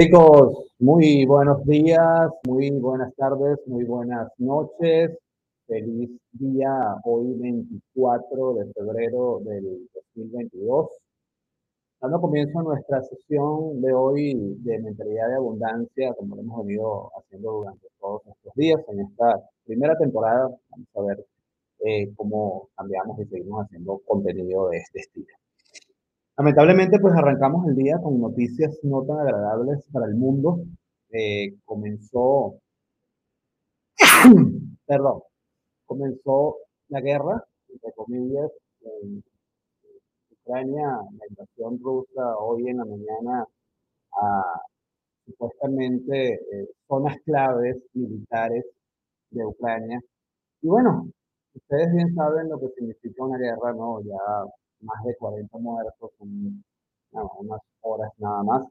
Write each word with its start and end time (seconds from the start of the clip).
Chicos, 0.00 0.72
muy 0.78 1.26
buenos 1.26 1.62
días, 1.66 2.30
muy 2.46 2.70
buenas 2.70 3.14
tardes, 3.16 3.58
muy 3.66 3.84
buenas 3.84 4.32
noches. 4.38 5.10
Feliz 5.66 6.08
día 6.32 6.96
hoy 7.04 7.34
24 7.34 8.54
de 8.54 8.72
febrero 8.72 9.40
del 9.44 9.90
2022. 10.14 10.88
Dando 12.00 12.18
comienzo 12.18 12.60
a 12.60 12.62
nuestra 12.62 13.02
sesión 13.02 13.82
de 13.82 13.92
hoy 13.92 14.56
de 14.60 14.78
mentalidad 14.78 15.28
de 15.28 15.34
abundancia, 15.34 16.14
como 16.14 16.34
lo 16.34 16.40
hemos 16.40 16.64
venido 16.64 17.10
haciendo 17.18 17.52
durante 17.52 17.86
todos 18.00 18.22
estos 18.26 18.54
días 18.54 18.80
en 18.88 19.00
esta 19.00 19.50
primera 19.66 19.98
temporada. 19.98 20.48
Vamos 20.70 20.88
a 20.94 21.02
ver 21.02 21.26
eh, 21.84 22.10
cómo 22.16 22.70
cambiamos 22.74 23.20
y 23.20 23.26
seguimos 23.26 23.66
haciendo 23.66 24.00
contenido 24.06 24.70
de 24.70 24.78
este 24.78 25.00
estilo. 25.00 25.34
Lamentablemente, 26.40 26.98
pues 26.98 27.14
arrancamos 27.14 27.66
el 27.68 27.76
día 27.76 27.98
con 28.02 28.18
noticias 28.18 28.78
no 28.82 29.04
tan 29.04 29.18
agradables 29.18 29.86
para 29.92 30.06
el 30.06 30.14
mundo. 30.14 30.64
Eh, 31.10 31.54
comenzó, 31.66 32.54
perdón, 34.86 35.20
comenzó 35.84 36.56
la 36.88 37.02
guerra, 37.02 37.44
entre 37.68 37.92
comillas, 37.92 38.50
en 38.80 39.22
Ucrania, 40.30 40.86
la 41.18 41.26
invasión 41.28 41.78
rusa 41.82 42.38
hoy 42.38 42.68
en 42.68 42.78
la 42.78 42.86
mañana 42.86 43.44
a 44.12 44.62
supuestamente 45.26 46.36
eh, 46.36 46.68
zonas 46.88 47.18
claves 47.26 47.76
militares 47.92 48.64
de 49.28 49.44
Ucrania. 49.44 50.00
Y 50.62 50.68
bueno, 50.68 51.06
ustedes 51.54 51.92
bien 51.92 52.14
saben 52.14 52.48
lo 52.48 52.58
que 52.58 52.68
significa 52.78 53.24
una 53.24 53.36
guerra, 53.36 53.74
¿no? 53.74 54.00
Ya 54.00 54.16
más 54.82 55.04
de 55.04 55.16
40 55.16 55.58
muertos 55.58 56.10
en 56.20 56.62
unas 57.12 57.60
horas 57.82 58.10
nada 58.18 58.42
más. 58.44 58.66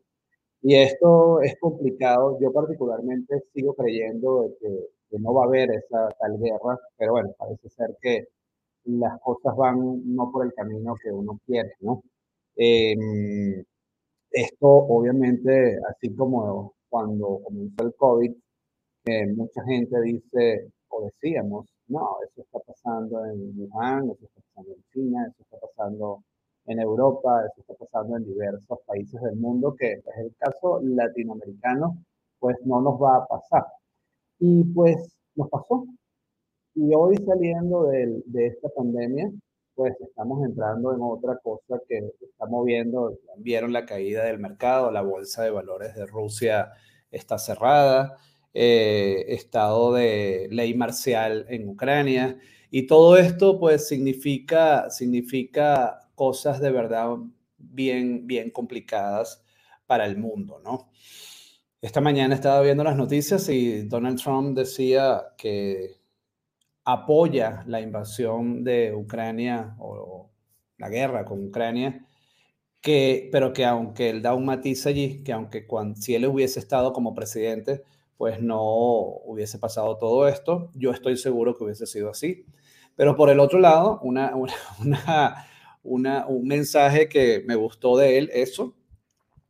Y 0.62 0.76
esto 0.76 1.42
es 1.42 1.56
complicado. 1.60 2.38
Yo 2.42 2.52
particularmente 2.52 3.44
sigo 3.54 3.74
creyendo 3.76 4.44
de 4.44 4.56
que, 4.60 5.20
no 5.20 5.34
va 5.34 5.44
a 5.44 5.48
haber 5.48 5.72
esa 5.72 6.10
tal 6.20 6.38
guerra, 6.40 6.80
pero 6.98 7.14
bueno, 7.14 7.32
parece 7.38 7.70
ser 7.70 7.98
que 8.02 8.28
las 8.86 9.20
cosas 9.22 9.56
van 9.58 10.02
no 10.16 10.32
por 10.32 10.46
el 10.46 10.54
camino 10.54 10.96
que 11.04 11.12
uno 11.12 11.40
quiere, 11.46 11.74
¿no? 11.82 12.04
Em, 12.56 13.64
esto 14.32 14.68
obviamente, 14.68 15.78
así 15.90 16.16
como 16.16 16.74
cuando 16.90 17.42
comenzó 17.44 17.84
el 17.86 17.96
COVID, 17.96 18.34
eh, 19.06 19.28
mucha 19.36 19.64
gente 19.66 20.02
dice, 20.02 20.72
o 20.90 21.06
decíamos, 21.06 21.68
no, 21.90 22.18
eso 22.24 22.42
está 22.42 22.60
pasando 22.60 23.26
en 23.26 23.54
Wuhan, 23.58 24.10
eso 24.10 24.26
está 24.26 24.42
pasando 24.48 24.74
en 24.76 24.84
China, 24.94 25.28
eso 25.28 25.44
está 25.44 25.58
pasando 25.60 26.24
en 26.66 26.80
Europa, 26.80 27.44
eso 27.46 27.62
está 27.62 27.74
pasando 27.86 28.18
en 28.18 28.26
diversos 28.26 28.80
países 28.86 29.22
del 29.22 29.36
mundo, 29.38 29.76
que 29.78 29.94
es 29.94 30.18
el 30.18 30.36
caso 30.38 30.80
latinoamericano, 30.84 31.98
pues 32.40 32.58
no 32.66 32.82
nos 32.82 33.02
va 33.02 33.18
a 33.18 33.28
pasar. 33.28 33.66
Y 34.40 34.64
pues 34.74 35.16
nos 35.36 35.50
pasó. 35.50 35.86
Y 36.76 36.94
hoy 36.96 37.18
saliendo 37.18 37.86
de, 37.86 38.22
de 38.26 38.48
esta 38.48 38.70
pandemia, 38.70 39.32
pues 39.76 39.96
estamos 40.02 40.46
entrando 40.46 40.94
en 40.94 41.02
otra 41.02 41.38
cosa 41.42 41.82
que 41.88 41.98
está 42.22 42.46
moviendo, 42.48 43.18
vieron 43.38 43.74
la 43.74 43.86
caída 43.86 44.26
del 44.26 44.38
mercado, 44.38 44.92
la 44.92 45.02
bolsa 45.02 45.44
de 45.44 45.52
valores 45.52 45.96
de 45.96 46.06
Rusia 46.06 46.72
está 47.12 47.38
cerrada, 47.38 48.18
eh, 48.62 49.24
estado 49.30 49.94
de 49.94 50.50
ley 50.52 50.74
marcial 50.74 51.46
en 51.48 51.70
Ucrania. 51.70 52.38
Y 52.70 52.88
todo 52.88 53.16
esto 53.16 53.58
pues 53.58 53.88
significa, 53.88 54.90
significa 54.90 56.10
cosas 56.14 56.60
de 56.60 56.70
verdad 56.70 57.16
bien, 57.58 58.28
bien 58.28 58.50
complicadas 58.52 59.46
para 59.88 60.06
el 60.06 60.18
mundo, 60.18 60.60
¿no? 60.62 60.90
Esta 61.82 62.02
mañana 62.02 62.36
estaba 62.36 62.62
viendo 62.62 62.84
las 62.84 62.98
noticias 62.98 63.48
y 63.48 63.84
Donald 63.84 64.22
Trump 64.22 64.58
decía 64.58 65.24
que 65.38 66.02
apoya 66.84 67.64
la 67.66 67.80
invasión 67.80 68.66
de 68.66 68.94
Ucrania 68.94 69.78
o 69.80 70.30
la 70.78 70.90
guerra 70.90 71.24
con 71.24 71.48
Ucrania, 71.48 72.06
que, 72.82 73.30
pero 73.32 73.54
que 73.54 73.64
aunque 73.64 74.10
él 74.10 74.22
da 74.22 74.34
un 74.34 74.44
matiz 74.44 74.86
allí, 74.86 75.24
que 75.24 75.32
aunque 75.32 75.66
si 75.96 76.16
él 76.16 76.26
hubiese 76.26 76.60
estado 76.60 76.92
como 76.92 77.14
presidente, 77.14 77.84
pues 78.20 78.42
no 78.42 78.62
hubiese 78.62 79.60
pasado 79.60 79.98
todo 79.98 80.28
esto. 80.28 80.72
Yo 80.74 80.92
estoy 80.92 81.16
seguro 81.16 81.56
que 81.58 81.64
hubiese 81.64 81.88
sido 81.88 82.10
así. 82.10 82.46
Pero 82.98 83.16
por 83.16 83.30
el 83.30 83.40
otro 83.40 83.60
lado, 83.60 83.98
una, 84.04 84.34
una, 85.84 86.28
un 86.28 86.46
mensaje 86.46 87.08
que 87.08 87.46
me 87.48 87.56
gustó 87.56 87.96
de 87.96 88.18
él, 88.18 88.30
eso, 88.34 88.76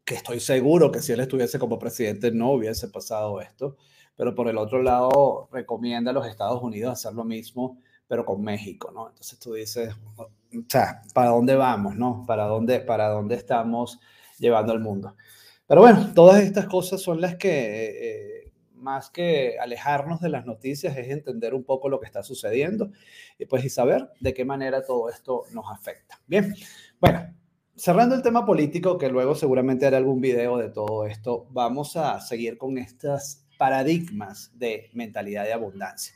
que 0.06 0.14
estoy 0.14 0.40
seguro 0.40 0.92
que 0.92 1.02
si 1.02 1.14
él 1.14 1.20
estuviese 1.20 1.58
como 1.58 1.80
presidente 1.80 2.30
no 2.30 2.52
hubiese 2.52 2.90
pasado 2.90 3.42
esto. 3.42 3.76
Pero 4.16 4.36
por 4.36 4.48
el 4.48 4.58
otro 4.60 4.84
lado, 4.84 5.50
recomienda 5.52 6.12
a 6.12 6.14
los 6.14 6.28
Estados 6.28 6.62
Unidos 6.62 6.92
hacer 6.92 7.14
lo 7.14 7.24
mismo, 7.24 7.80
pero 8.08 8.24
con 8.24 8.44
México, 8.44 8.92
¿no? 8.94 9.10
Entonces 9.10 9.40
tú 9.40 9.54
dices, 9.54 9.96
o 10.16 10.30
sea, 10.68 11.02
¿para 11.16 11.32
dónde 11.32 11.56
vamos, 11.56 11.96
no? 11.96 12.24
¿Para 12.28 12.46
dónde, 12.46 12.82
para 12.82 13.10
dónde 13.10 13.34
estamos 13.34 14.00
llevando 14.38 14.74
al 14.74 14.80
mundo? 14.80 15.16
Pero 15.66 15.82
bueno, 15.82 16.12
todas 16.14 16.44
estas 16.44 16.68
cosas 16.68 17.02
son 17.02 17.20
las 17.20 17.36
que... 17.36 18.36
Eh, 18.36 18.39
más 18.80 19.10
que 19.10 19.58
alejarnos 19.60 20.22
de 20.22 20.30
las 20.30 20.46
noticias, 20.46 20.98
es 20.98 21.10
entender 21.10 21.54
un 21.54 21.64
poco 21.64 21.90
lo 21.90 22.00
que 22.00 22.06
está 22.06 22.24
sucediendo 22.24 22.92
y 23.38 23.46
pues 23.46 23.64
y 23.66 23.70
saber 23.70 24.10
de 24.20 24.34
qué 24.34 24.46
manera 24.46 24.86
todo 24.86 25.10
esto 25.10 25.44
nos 25.54 25.66
afecta. 25.72 26.20
Bien, 26.28 26.54
bueno, 27.00 27.34
cerrando 27.76 28.16
el 28.16 28.22
tema 28.22 28.46
político, 28.46 28.98
que 28.98 29.10
luego 29.10 29.36
seguramente 29.36 29.86
haré 29.86 29.98
algún 29.98 30.22
video 30.22 30.58
de 30.58 30.70
todo 30.70 31.06
esto, 31.06 31.48
vamos 31.52 31.96
a 31.96 32.20
seguir 32.20 32.58
con 32.58 32.78
estas 32.78 33.46
paradigmas 33.58 34.52
de 34.58 34.90
mentalidad 34.94 35.44
de 35.44 35.54
abundancia. 35.54 36.16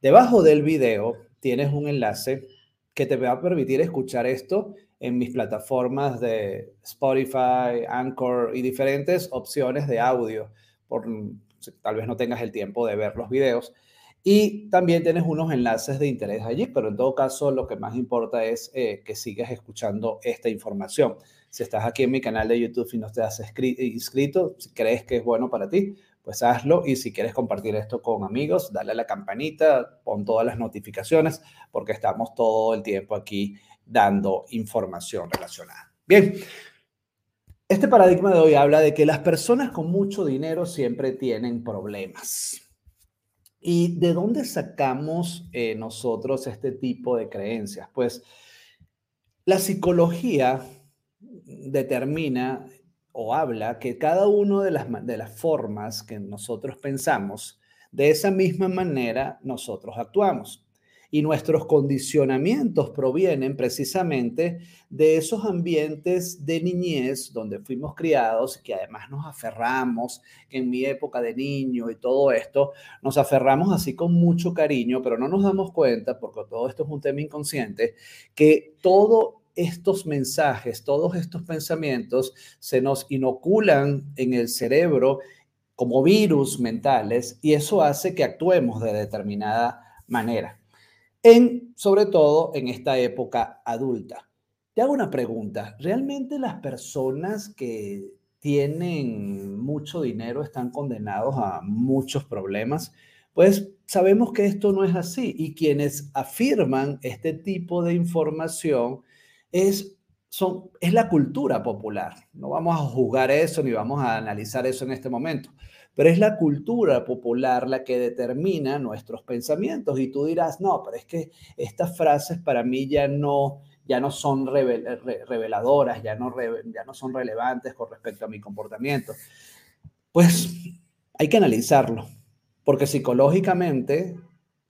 Debajo 0.00 0.42
del 0.42 0.62
video 0.62 1.16
tienes 1.40 1.72
un 1.72 1.88
enlace 1.88 2.46
que 2.94 3.06
te 3.06 3.16
va 3.16 3.32
a 3.32 3.40
permitir 3.40 3.80
escuchar 3.80 4.26
esto 4.26 4.74
en 5.00 5.18
mis 5.18 5.30
plataformas 5.30 6.20
de 6.20 6.74
Spotify, 6.82 7.84
Anchor 7.88 8.52
y 8.54 8.62
diferentes 8.62 9.28
opciones 9.32 9.88
de 9.88 9.98
audio 9.98 10.50
por 10.86 11.06
tal 11.82 11.96
vez 11.96 12.06
no 12.06 12.16
tengas 12.16 12.42
el 12.42 12.52
tiempo 12.52 12.86
de 12.86 12.96
ver 12.96 13.16
los 13.16 13.28
videos. 13.28 13.72
Y 14.24 14.70
también 14.70 15.02
tienes 15.02 15.24
unos 15.26 15.52
enlaces 15.52 15.98
de 15.98 16.06
interés 16.06 16.44
allí, 16.44 16.66
pero 16.66 16.88
en 16.88 16.96
todo 16.96 17.14
caso 17.14 17.50
lo 17.50 17.66
que 17.66 17.74
más 17.74 17.96
importa 17.96 18.44
es 18.44 18.70
eh, 18.72 19.02
que 19.04 19.16
sigas 19.16 19.50
escuchando 19.50 20.20
esta 20.22 20.48
información. 20.48 21.16
Si 21.50 21.64
estás 21.64 21.84
aquí 21.84 22.04
en 22.04 22.12
mi 22.12 22.20
canal 22.20 22.46
de 22.48 22.60
YouTube 22.60 22.88
y 22.92 22.98
no 22.98 23.10
te 23.10 23.20
has 23.20 23.40
inscrito, 23.40 24.54
si 24.58 24.70
crees 24.70 25.04
que 25.04 25.16
es 25.16 25.24
bueno 25.24 25.50
para 25.50 25.68
ti, 25.68 25.96
pues 26.22 26.42
hazlo. 26.44 26.84
Y 26.86 26.96
si 26.96 27.12
quieres 27.12 27.34
compartir 27.34 27.74
esto 27.74 28.00
con 28.00 28.22
amigos, 28.22 28.72
dale 28.72 28.92
a 28.92 28.94
la 28.94 29.06
campanita, 29.06 30.00
pon 30.04 30.24
todas 30.24 30.46
las 30.46 30.56
notificaciones, 30.56 31.42
porque 31.72 31.92
estamos 31.92 32.34
todo 32.34 32.74
el 32.74 32.82
tiempo 32.82 33.16
aquí 33.16 33.56
dando 33.84 34.44
información 34.50 35.28
relacionada. 35.30 35.92
Bien, 36.06 36.34
este 37.72 37.88
paradigma 37.88 38.32
de 38.32 38.38
hoy 38.38 38.54
habla 38.54 38.80
de 38.80 38.92
que 38.92 39.06
las 39.06 39.20
personas 39.20 39.70
con 39.70 39.90
mucho 39.90 40.26
dinero 40.26 40.66
siempre 40.66 41.12
tienen 41.12 41.64
problemas. 41.64 42.60
¿Y 43.60 43.98
de 43.98 44.12
dónde 44.12 44.44
sacamos 44.44 45.48
eh, 45.52 45.74
nosotros 45.74 46.46
este 46.46 46.72
tipo 46.72 47.16
de 47.16 47.30
creencias? 47.30 47.88
Pues 47.94 48.22
la 49.46 49.58
psicología 49.58 50.60
determina 51.18 52.66
o 53.12 53.34
habla 53.34 53.78
que 53.78 53.96
cada 53.96 54.28
una 54.28 54.62
de 54.62 54.70
las, 54.70 55.06
de 55.06 55.16
las 55.16 55.40
formas 55.40 56.02
que 56.02 56.20
nosotros 56.20 56.76
pensamos, 56.76 57.58
de 57.90 58.10
esa 58.10 58.30
misma 58.30 58.68
manera 58.68 59.38
nosotros 59.42 59.96
actuamos 59.96 60.61
y 61.14 61.20
nuestros 61.20 61.66
condicionamientos 61.66 62.88
provienen 62.88 63.54
precisamente 63.54 64.60
de 64.88 65.18
esos 65.18 65.44
ambientes 65.44 66.46
de 66.46 66.62
niñez 66.62 67.34
donde 67.34 67.58
fuimos 67.60 67.94
criados, 67.94 68.56
que 68.56 68.74
además 68.74 69.10
nos 69.10 69.26
aferramos, 69.26 70.22
que 70.48 70.56
en 70.56 70.70
mi 70.70 70.86
época 70.86 71.20
de 71.20 71.34
niño 71.34 71.90
y 71.90 71.96
todo 71.96 72.32
esto, 72.32 72.72
nos 73.02 73.18
aferramos 73.18 73.74
así 73.74 73.94
con 73.94 74.14
mucho 74.14 74.54
cariño, 74.54 75.02
pero 75.02 75.18
no 75.18 75.28
nos 75.28 75.42
damos 75.42 75.70
cuenta, 75.72 76.18
porque 76.18 76.40
todo 76.48 76.66
esto 76.66 76.84
es 76.84 76.88
un 76.88 77.02
tema 77.02 77.20
inconsciente, 77.20 77.94
que 78.34 78.74
todos 78.80 79.34
estos 79.54 80.06
mensajes, 80.06 80.82
todos 80.82 81.14
estos 81.14 81.42
pensamientos 81.42 82.32
se 82.58 82.80
nos 82.80 83.04
inoculan 83.10 84.14
en 84.16 84.32
el 84.32 84.48
cerebro 84.48 85.18
como 85.74 86.02
virus 86.02 86.58
mentales 86.58 87.38
y 87.42 87.52
eso 87.52 87.82
hace 87.82 88.14
que 88.14 88.24
actuemos 88.24 88.80
de 88.80 88.94
determinada 88.94 89.82
manera 90.06 90.61
sobre 91.76 92.06
todo 92.06 92.50
en 92.54 92.68
esta 92.68 92.98
época 92.98 93.62
adulta. 93.64 94.28
Te 94.74 94.82
hago 94.82 94.92
una 94.92 95.10
pregunta. 95.10 95.76
¿Realmente 95.78 96.38
las 96.38 96.60
personas 96.60 97.48
que 97.54 98.10
tienen 98.40 99.58
mucho 99.58 100.02
dinero 100.02 100.42
están 100.42 100.70
condenados 100.70 101.34
a 101.36 101.60
muchos 101.62 102.24
problemas? 102.24 102.92
Pues 103.34 103.70
sabemos 103.86 104.32
que 104.32 104.46
esto 104.46 104.72
no 104.72 104.84
es 104.84 104.94
así 104.96 105.34
y 105.38 105.54
quienes 105.54 106.10
afirman 106.14 106.98
este 107.02 107.32
tipo 107.32 107.82
de 107.82 107.94
información 107.94 109.02
es 109.52 109.96
es 110.80 110.92
la 110.94 111.08
cultura 111.08 111.62
popular. 111.62 112.14
No 112.32 112.50
vamos 112.50 112.74
a 112.74 112.84
juzgar 112.84 113.30
eso 113.30 113.62
ni 113.62 113.72
vamos 113.72 114.02
a 114.02 114.16
analizar 114.16 114.66
eso 114.66 114.84
en 114.84 114.92
este 114.92 115.10
momento, 115.10 115.50
pero 115.94 116.08
es 116.08 116.18
la 116.18 116.36
cultura 116.36 117.04
popular 117.04 117.68
la 117.68 117.84
que 117.84 117.98
determina 117.98 118.78
nuestros 118.78 119.22
pensamientos. 119.22 119.98
Y 119.98 120.08
tú 120.08 120.24
dirás, 120.24 120.60
no, 120.60 120.82
pero 120.82 120.96
es 120.96 121.04
que 121.04 121.30
estas 121.56 121.96
frases 121.96 122.38
para 122.38 122.62
mí 122.62 122.88
ya 122.88 123.08
no, 123.08 123.60
ya 123.84 124.00
no 124.00 124.10
son 124.10 124.46
reveladoras, 124.46 126.02
ya 126.02 126.14
no, 126.14 126.34
ya 126.72 126.84
no 126.84 126.94
son 126.94 127.14
relevantes 127.14 127.74
con 127.74 127.90
respecto 127.90 128.24
a 128.24 128.28
mi 128.28 128.40
comportamiento. 128.40 129.12
Pues 130.10 130.54
hay 131.18 131.28
que 131.28 131.36
analizarlo, 131.36 132.06
porque 132.64 132.86
psicológicamente 132.86 134.16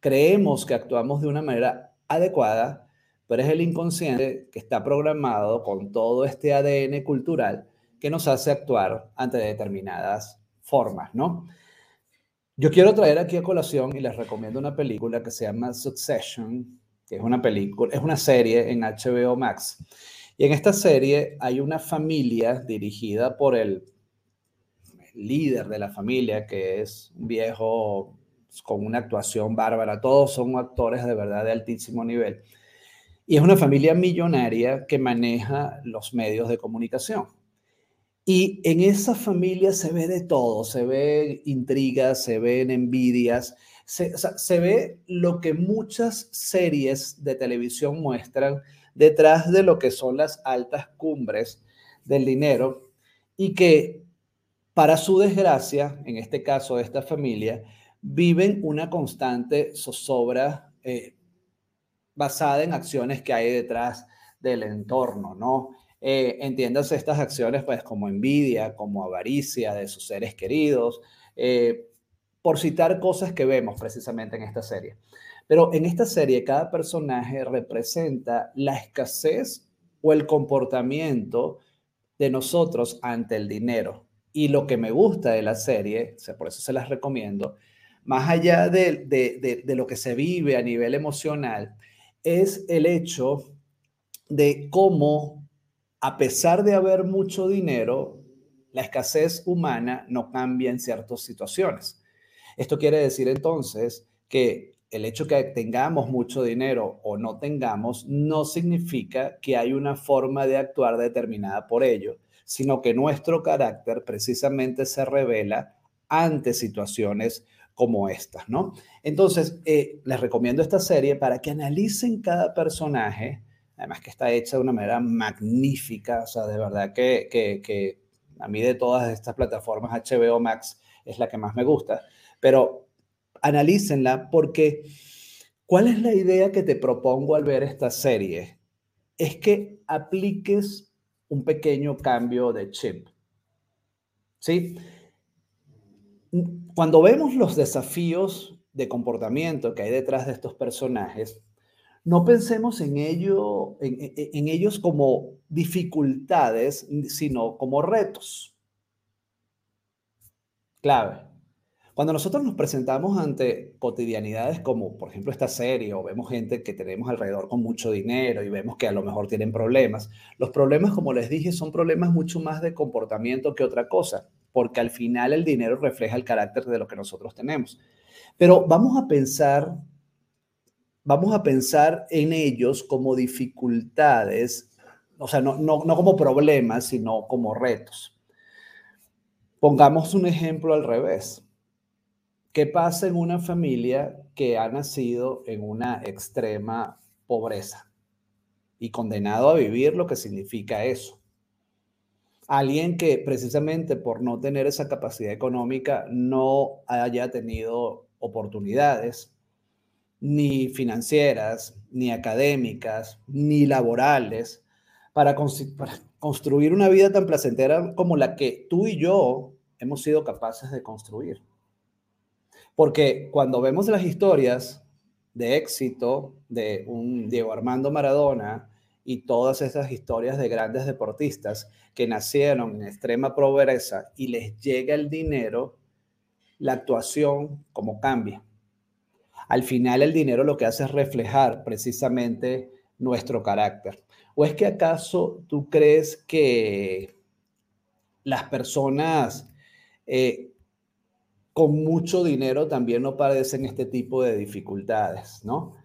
creemos 0.01 0.67
que 0.67 0.75
actuamos 0.75 1.21
de 1.21 1.29
una 1.29 1.43
manera 1.43 1.95
adecuada 2.09 2.89
pero 3.33 3.45
es 3.45 3.49
el 3.49 3.63
inconsciente 3.63 4.51
que 4.53 4.59
está 4.59 4.85
programado 4.85 5.63
con 5.63 5.91
todo 5.91 6.27
este 6.27 6.53
ADN 6.53 7.03
cultural 7.03 7.67
que 7.99 8.11
nos 8.11 8.29
hace 8.29 8.51
actuar 8.51 9.11
ante 9.17 9.39
determinadas 9.39 10.42
formas, 10.63 11.15
¿no? 11.15 11.47
Yo 12.57 12.71
quiero 12.71 12.95
traer 12.95 13.19
aquí 13.19 13.37
a 13.37 13.43
colación 13.43 13.97
y 13.97 14.01
les 14.01 14.17
recomiendo 14.17 14.59
una 14.59 14.77
película 14.77 15.23
que 15.23 15.31
se 15.31 15.45
llama 15.45 15.73
Succession, 15.73 16.81
que 17.07 17.17
es 17.17 17.23
una 17.23 17.41
película, 17.41 17.95
es 17.95 18.01
una 18.01 18.17
serie 18.17 18.71
en 18.71 18.81
HBO 18.81 19.37
Max. 19.37 19.85
Y 20.37 20.45
en 20.45 20.53
esta 20.53 20.73
serie 20.73 21.37
hay 21.41 21.61
una 21.61 21.79
familia 21.79 22.61
dirigida 22.61 23.37
por 23.37 23.57
el 23.57 23.85
líder 25.15 25.69
de 25.69 25.79
la 25.79 25.91
familia, 25.91 26.47
que 26.47 26.81
es 26.81 27.13
un 27.17 27.27
viejo 27.27 28.19
con 28.65 28.85
una 28.85 28.99
actuación 28.99 29.57
bárbara. 29.57 30.01
Todos 30.01 30.33
son 30.35 30.57
actores 30.57 31.05
de 31.05 31.15
verdad 31.15 31.45
de 31.45 31.53
altísimo 31.53 32.05
nivel. 32.05 32.43
Y 33.27 33.37
es 33.37 33.43
una 33.43 33.57
familia 33.57 33.95
millonaria 33.95 34.87
que 34.87 34.99
maneja 34.99 35.81
los 35.85 36.13
medios 36.13 36.49
de 36.49 36.59
comunicación. 36.59 37.29
Y 38.25 38.61
en 38.65 38.81
esa 38.81 39.15
familia 39.15 39.73
se 39.73 39.93
ve 39.93 40.07
de 40.07 40.23
todo, 40.23 40.65
se 40.65 40.85
ve 40.85 41.43
intrigas, 41.45 42.23
se 42.23 42.39
ven 42.39 42.71
envidias, 42.71 43.57
se, 43.85 44.17
se 44.17 44.61
ve 44.61 45.01
lo 45.07 45.41
que 45.41 45.55
muchas 45.55 46.29
series 46.31 47.25
de 47.25 47.35
televisión 47.35 48.01
muestran 48.01 48.63
detrás 48.95 49.51
de 49.51 49.63
lo 49.63 49.79
que 49.79 49.91
son 49.91 50.19
las 50.19 50.41
altas 50.45 50.89
cumbres 50.97 51.63
del 52.05 52.25
dinero 52.25 52.93
y 53.37 53.55
que 53.55 54.05
para 54.75 54.97
su 54.97 55.19
desgracia, 55.19 56.01
en 56.07 56.17
este 56.17 56.43
caso 56.43 56.77
de 56.77 56.83
esta 56.83 57.03
familia, 57.03 57.63
viven 58.01 58.61
una 58.63 58.89
constante 58.89 59.73
zozobra 59.77 60.73
eh, 60.83 61.17
basada 62.15 62.63
en 62.63 62.73
acciones 62.73 63.23
que 63.23 63.33
hay 63.33 63.51
detrás 63.53 64.07
del 64.41 64.63
entorno, 64.63 65.35
¿no? 65.35 65.71
Eh, 66.05 66.39
entiéndase 66.41 66.97
estas 66.97 67.21
acciones 67.21 67.63
pues 67.63 67.85
como 67.85 68.09
envidia, 68.09 68.75
como 68.75 69.05
avaricia 69.05 69.73
de 69.73 69.87
sus 69.87 70.07
seres 70.07 70.35
queridos, 70.35 71.01
eh, 71.37 71.87
por 72.43 72.59
citar 72.59 72.99
cosas 72.99 73.33
que 73.33 73.45
vemos 73.45 73.81
precisamente 73.81 74.37
en 74.37 74.43
esta 74.43 74.63
serie. 74.63 74.97
Pero 75.47 75.73
en 75.73 75.87
esta 75.87 76.05
serie 76.05 76.43
cada 76.43 76.73
personaje 76.73 77.45
representa 77.45 78.51
la 78.57 78.77
escasez 78.77 79.69
o 80.01 80.13
el 80.13 80.27
comportamiento 80.27 81.59
de 82.19 82.31
nosotros 82.31 82.99
ante 83.03 83.37
el 83.37 83.47
dinero. 83.47 84.07
Y 84.33 84.49
lo 84.49 84.67
que 84.67 84.77
me 84.77 84.91
gusta 84.91 85.31
de 85.31 85.43
la 85.43 85.55
serie, 85.55 86.17
por 86.37 86.49
eso 86.49 86.61
se 86.61 86.73
las 86.73 86.89
recomiendo, 86.89 87.57
más 88.05 88.29
allá 88.29 88.69
de, 88.69 89.05
de, 89.07 89.63
de 89.65 89.75
lo 89.77 89.87
que 89.87 89.95
se 89.95 90.17
vive 90.17 90.57
a 90.57 90.63
nivel 90.63 90.95
emocional, 90.95 91.77
es 92.25 92.65
el 92.69 92.87
hecho 92.87 93.45
de 94.29 94.69
cómo, 94.71 95.42
a 96.03 96.19
pesar 96.19 96.65
de 96.65 96.75
haber 96.75 97.05
mucho 97.05 97.47
dinero, 97.47 98.21
la 98.73 98.83
escasez 98.83 99.45
humana 99.47 100.05
no 100.09 100.33
cambia 100.33 100.69
en 100.69 100.81
ciertas 100.81 101.21
situaciones. 101.23 102.03
Esto 102.57 102.77
quiere 102.77 102.99
decir 102.99 103.29
entonces 103.29 104.09
que 104.29 104.73
el 104.91 105.05
hecho 105.05 105.29
que 105.29 105.43
tengamos 105.45 106.11
mucho 106.11 106.43
dinero 106.43 107.01
o 107.05 107.17
no 107.19 107.39
tengamos 107.39 108.05
no 108.09 108.45
significa 108.45 109.39
que 109.41 109.57
hay 109.57 109.73
una 109.75 109.95
forma 109.95 110.49
de 110.49 110.57
actuar 110.57 110.97
determinada 110.97 111.69
por 111.69 111.85
ello, 111.85 112.19
sino 112.45 112.83
que 112.83 112.95
nuestro 112.95 113.45
carácter 113.45 114.03
precisamente 114.05 114.87
se 114.87 115.05
revela 115.05 115.77
ante 116.09 116.53
situaciones 116.53 117.47
como 117.75 118.09
estas, 118.09 118.49
¿no? 118.49 118.75
Entonces, 119.05 119.61
eh, 119.65 120.01
les 120.05 120.21
recomiendo 120.21 120.63
esta 120.63 120.81
serie 120.81 121.15
para 121.15 121.41
que 121.41 121.53
analicen 121.53 122.21
cada 122.21 122.55
personaje, 122.55 123.45
además 123.77 124.01
que 124.01 124.11
está 124.11 124.31
hecha 124.31 124.57
de 124.57 124.63
una 124.63 124.73
manera 124.73 125.01
magnífica, 125.01 126.23
o 126.23 126.27
sea, 126.27 126.47
de 126.47 126.59
verdad 126.59 126.93
que, 126.93 127.29
que, 127.31 128.03
a 128.39 128.49
mí 128.49 128.61
de 128.61 128.75
todas 128.75 129.13
estas 129.13 129.35
plataformas 129.35 129.93
HBO 129.93 130.41
Max 130.41 130.81
es 131.05 131.19
la 131.19 131.29
que 131.29 131.39
más 131.39 131.55
me 131.55 131.65
gusta, 131.65 132.03
pero 132.41 132.89
analícenla 133.41 134.31
porque 134.31 134.85
¿cuál 135.67 135.89
es 135.89 136.01
la 136.01 136.15
idea 136.15 136.51
que 136.51 136.63
te 136.63 136.77
propongo 136.77 137.35
al 137.35 137.45
ver 137.45 137.63
esta 137.63 137.91
serie? 137.91 138.59
Es 139.19 139.37
que 139.37 139.83
apliques 139.87 140.93
un 141.29 141.45
pequeño 141.45 141.97
cambio 141.97 142.53
de 142.53 142.71
chip. 142.71 143.09
¿Sí? 144.39 144.77
cuando 146.75 147.03
vemos 147.03 147.35
los 147.35 147.57
desafíos 147.57 148.59
de 148.73 148.89
comportamiento 148.89 149.75
que 149.75 149.83
hay 149.83 149.91
detrás 149.91 150.27
de 150.27 150.33
estos 150.33 150.55
personajes, 150.55 151.43
no 152.05 152.25
pensemos 152.25 152.81
en, 152.81 152.97
ello, 152.97 153.77
ellos 153.81 154.79
como 154.79 155.39
dificultades, 155.49 156.89
sino 157.09 157.57
como 157.57 157.83
retos. 157.83 158.57
Clave. 160.81 161.21
Cuando 161.95 162.15
nosotros 162.15 162.43
nos 162.43 162.55
presentamos 162.55 163.19
ante 163.19 163.77
cotidianidades 163.79 164.61
como, 164.61 164.97
por 164.97 165.11
ejemplo, 165.11 165.31
esta 165.31 165.47
serie, 165.47 165.93
o 165.93 166.03
vemos 166.03 166.29
gente 166.29 166.63
que 166.63 166.73
tenemos 166.73 167.11
alrededor 167.11 167.49
con 167.49 167.63
mucho 167.63 167.91
dinero 167.91 168.43
y 168.43 168.49
vemos 168.49 168.77
que 168.77 168.89
a 168.89 168.93
lo 168.93 169.03
mejor 169.03 169.29
tienen 169.29 169.53
problemas, 169.53 170.09
los 170.39 170.51
problemas, 170.51 170.93
como 170.93 171.13
les 171.13 171.29
dije, 171.29 171.53
son 171.53 171.71
problemas 171.71 172.11
mucho 172.11 172.41
más 172.41 172.63
de 172.63 172.73
comportamiento 172.73 173.55
que 173.55 173.65
otra 173.65 173.89
cosa 173.89 174.27
porque 174.53 174.81
al 174.81 174.91
final 174.91 175.33
el 175.33 175.45
dinero 175.45 175.77
refleja 175.77 176.17
el 176.17 176.25
carácter 176.25 176.65
de 176.65 176.79
lo 176.79 176.87
que 176.87 176.97
nosotros 176.97 177.35
tenemos. 177.35 177.81
Pero 178.37 178.67
vamos 178.67 178.97
a 179.03 179.09
pensar, 179.09 179.75
vamos 181.05 181.35
a 181.35 181.43
pensar 181.43 182.07
en 182.11 182.33
ellos 182.33 182.83
como 182.83 183.15
dificultades, 183.15 184.71
o 185.19 185.29
sea, 185.29 185.41
no, 185.41 185.59
no, 185.59 185.85
no 185.85 185.97
como 185.97 186.17
problemas, 186.17 186.87
sino 186.87 187.27
como 187.29 187.55
retos. 187.55 188.19
Pongamos 189.61 190.15
un 190.15 190.27
ejemplo 190.27 190.75
al 190.75 190.85
revés. 190.85 191.45
¿Qué 192.53 192.67
pasa 192.67 193.07
en 193.07 193.17
una 193.17 193.39
familia 193.39 194.21
que 194.35 194.59
ha 194.59 194.69
nacido 194.69 195.43
en 195.47 195.63
una 195.63 196.03
extrema 196.05 197.01
pobreza 197.27 197.91
y 198.79 198.91
condenado 198.91 199.51
a 199.51 199.55
vivir 199.55 199.95
lo 199.95 200.07
que 200.07 200.17
significa 200.17 200.85
eso? 200.85 201.23
alguien 202.53 202.99
que 202.99 203.17
precisamente 203.17 203.97
por 203.97 204.23
no 204.23 204.39
tener 204.39 204.67
esa 204.67 204.89
capacidad 204.89 205.33
económica 205.33 206.05
no 206.11 206.83
haya 206.87 207.31
tenido 207.31 208.09
oportunidades, 208.19 209.32
ni 210.23 210.69
financieras, 210.69 211.77
ni 211.91 212.13
académicas, 212.13 213.19
ni 213.27 213.67
laborales, 213.67 214.65
para, 215.13 215.35
construir 216.21 216.73
una 216.73 216.89
vida 216.89 217.11
tan 217.11 217.27
placentera 217.27 217.95
como 217.97 218.17
la 218.17 218.37
que 218.37 218.69
tú 218.71 218.87
y 218.87 218.97
yo 218.97 219.53
hemos 219.81 220.03
sido 220.03 220.23
capaces 220.23 220.71
de 220.71 220.81
construir. 220.81 221.43
Porque 222.77 223.31
cuando 223.33 223.61
vemos 223.61 223.89
las 223.89 224.05
historias 224.05 224.87
de 225.35 225.57
éxito 225.57 226.37
de 226.49 226.85
un 226.87 227.29
Diego 227.29 227.53
Armando 227.53 227.91
Maradona, 227.91 228.71
y 229.05 229.23
todas 229.23 229.63
esas 229.63 229.91
historias 229.91 230.39
de 230.39 230.49
grandes 230.49 230.87
deportistas 230.87 231.69
que 231.93 232.07
nacieron 232.07 232.77
en 232.77 232.85
extrema 232.85 233.35
pobreza 233.35 234.13
y 234.17 234.29
les 234.29 234.57
llega 234.61 234.95
el 234.95 235.11
dinero, 235.11 235.77
la 236.59 236.75
actuación 236.75 237.65
como 237.73 238.01
cambia. 238.01 238.45
Al 239.53 239.65
final 239.65 240.01
el 240.01 240.15
dinero 240.15 240.45
lo 240.45 240.57
que 240.57 240.65
hace 240.65 240.85
es 240.85 240.93
reflejar 240.93 241.63
precisamente 241.63 242.73
nuestro 242.99 243.43
carácter. 243.43 244.03
¿O 244.35 244.47
es 244.47 244.55
que 244.55 244.65
acaso 244.65 245.45
tú 245.47 245.69
crees 245.69 246.17
que 246.27 247.19
las 248.25 248.45
personas 248.45 249.53
eh, 250.07 250.55
con 251.53 251.85
mucho 251.85 252.25
dinero 252.25 252.67
también 252.67 253.03
no 253.03 253.19
padecen 253.19 253.67
este 253.67 253.85
tipo 253.85 254.23
de 254.23 254.39
dificultades, 254.39 255.45
¿no? 255.45 255.77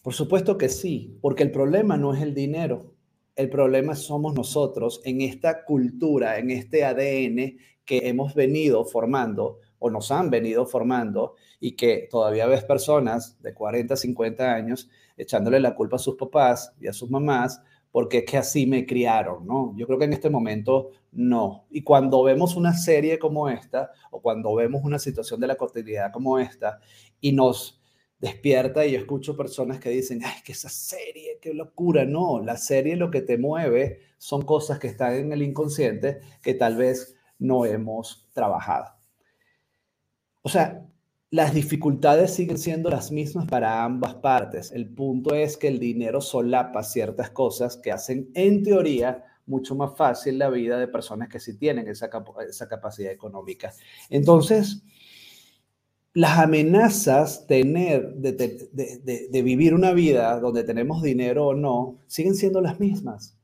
Por 0.00 0.14
supuesto 0.14 0.56
que 0.56 0.70
sí, 0.70 1.18
porque 1.20 1.42
el 1.42 1.50
problema 1.50 1.98
no 1.98 2.14
es 2.14 2.22
el 2.22 2.32
dinero, 2.32 2.94
el 3.36 3.50
problema 3.50 3.96
somos 3.96 4.32
nosotros 4.32 5.02
en 5.04 5.20
esta 5.20 5.66
cultura, 5.66 6.38
en 6.38 6.50
este 6.50 6.86
ADN 6.86 7.58
que 7.84 8.08
hemos 8.08 8.34
venido 8.34 8.86
formando 8.86 9.58
o 9.84 9.90
nos 9.90 10.10
han 10.10 10.30
venido 10.30 10.64
formando 10.64 11.34
y 11.60 11.72
que 11.72 12.08
todavía 12.10 12.46
ves 12.46 12.64
personas 12.64 13.38
de 13.42 13.52
40, 13.52 13.94
50 13.94 14.54
años 14.54 14.88
echándole 15.14 15.60
la 15.60 15.74
culpa 15.74 15.96
a 15.96 15.98
sus 15.98 16.14
papás 16.14 16.72
y 16.80 16.86
a 16.86 16.94
sus 16.94 17.10
mamás 17.10 17.60
porque 17.92 18.18
es 18.18 18.24
que 18.24 18.38
así 18.38 18.64
me 18.66 18.86
criaron, 18.86 19.46
¿no? 19.46 19.74
Yo 19.76 19.86
creo 19.86 19.98
que 19.98 20.06
en 20.06 20.14
este 20.14 20.30
momento 20.30 20.92
no. 21.12 21.66
Y 21.70 21.82
cuando 21.82 22.22
vemos 22.22 22.56
una 22.56 22.72
serie 22.72 23.18
como 23.18 23.50
esta, 23.50 23.90
o 24.10 24.22
cuando 24.22 24.54
vemos 24.54 24.82
una 24.84 24.98
situación 24.98 25.38
de 25.38 25.48
la 25.48 25.56
cotidianidad 25.56 26.12
como 26.12 26.38
esta, 26.38 26.80
y 27.20 27.32
nos 27.32 27.82
despierta 28.18 28.86
y 28.86 28.92
yo 28.92 28.98
escucho 28.98 29.36
personas 29.36 29.80
que 29.80 29.90
dicen, 29.90 30.22
ay, 30.24 30.40
que 30.42 30.52
esa 30.52 30.70
serie, 30.70 31.38
qué 31.42 31.52
locura. 31.52 32.06
No, 32.06 32.40
la 32.42 32.56
serie 32.56 32.96
lo 32.96 33.10
que 33.10 33.20
te 33.20 33.36
mueve 33.36 34.00
son 34.16 34.42
cosas 34.42 34.78
que 34.78 34.88
están 34.88 35.12
en 35.12 35.32
el 35.32 35.42
inconsciente 35.42 36.20
que 36.42 36.54
tal 36.54 36.76
vez 36.76 37.14
no 37.38 37.66
hemos 37.66 38.26
trabajado. 38.32 39.03
O 40.46 40.50
sea, 40.50 40.86
las 41.30 41.54
dificultades 41.54 42.34
siguen 42.34 42.58
siendo 42.58 42.90
las 42.90 43.10
mismas 43.10 43.46
para 43.46 43.82
ambas 43.82 44.14
partes. 44.16 44.70
El 44.72 44.90
punto 44.90 45.34
es 45.34 45.56
que 45.56 45.68
el 45.68 45.78
dinero 45.78 46.20
solapa 46.20 46.82
ciertas 46.82 47.30
cosas 47.30 47.78
que 47.78 47.90
hacen, 47.90 48.30
en 48.34 48.62
teoría, 48.62 49.24
mucho 49.46 49.74
más 49.74 49.96
fácil 49.96 50.38
la 50.38 50.50
vida 50.50 50.78
de 50.78 50.86
personas 50.86 51.30
que 51.30 51.40
sí 51.40 51.56
tienen 51.56 51.88
esa, 51.88 52.10
esa 52.46 52.68
capacidad 52.68 53.10
económica. 53.10 53.72
Entonces, 54.10 54.82
las 56.12 56.38
amenazas 56.38 57.46
de, 57.46 57.64
de, 58.14 59.28
de, 59.30 59.42
vivir 59.42 59.72
una 59.72 59.94
vida 59.94 60.38
donde 60.40 60.62
tenemos 60.62 61.02
dinero 61.02 61.46
o 61.46 61.54
no 61.54 62.00
siguen 62.06 62.34
siendo 62.34 62.60
las 62.60 62.78
mismas. 62.78 63.34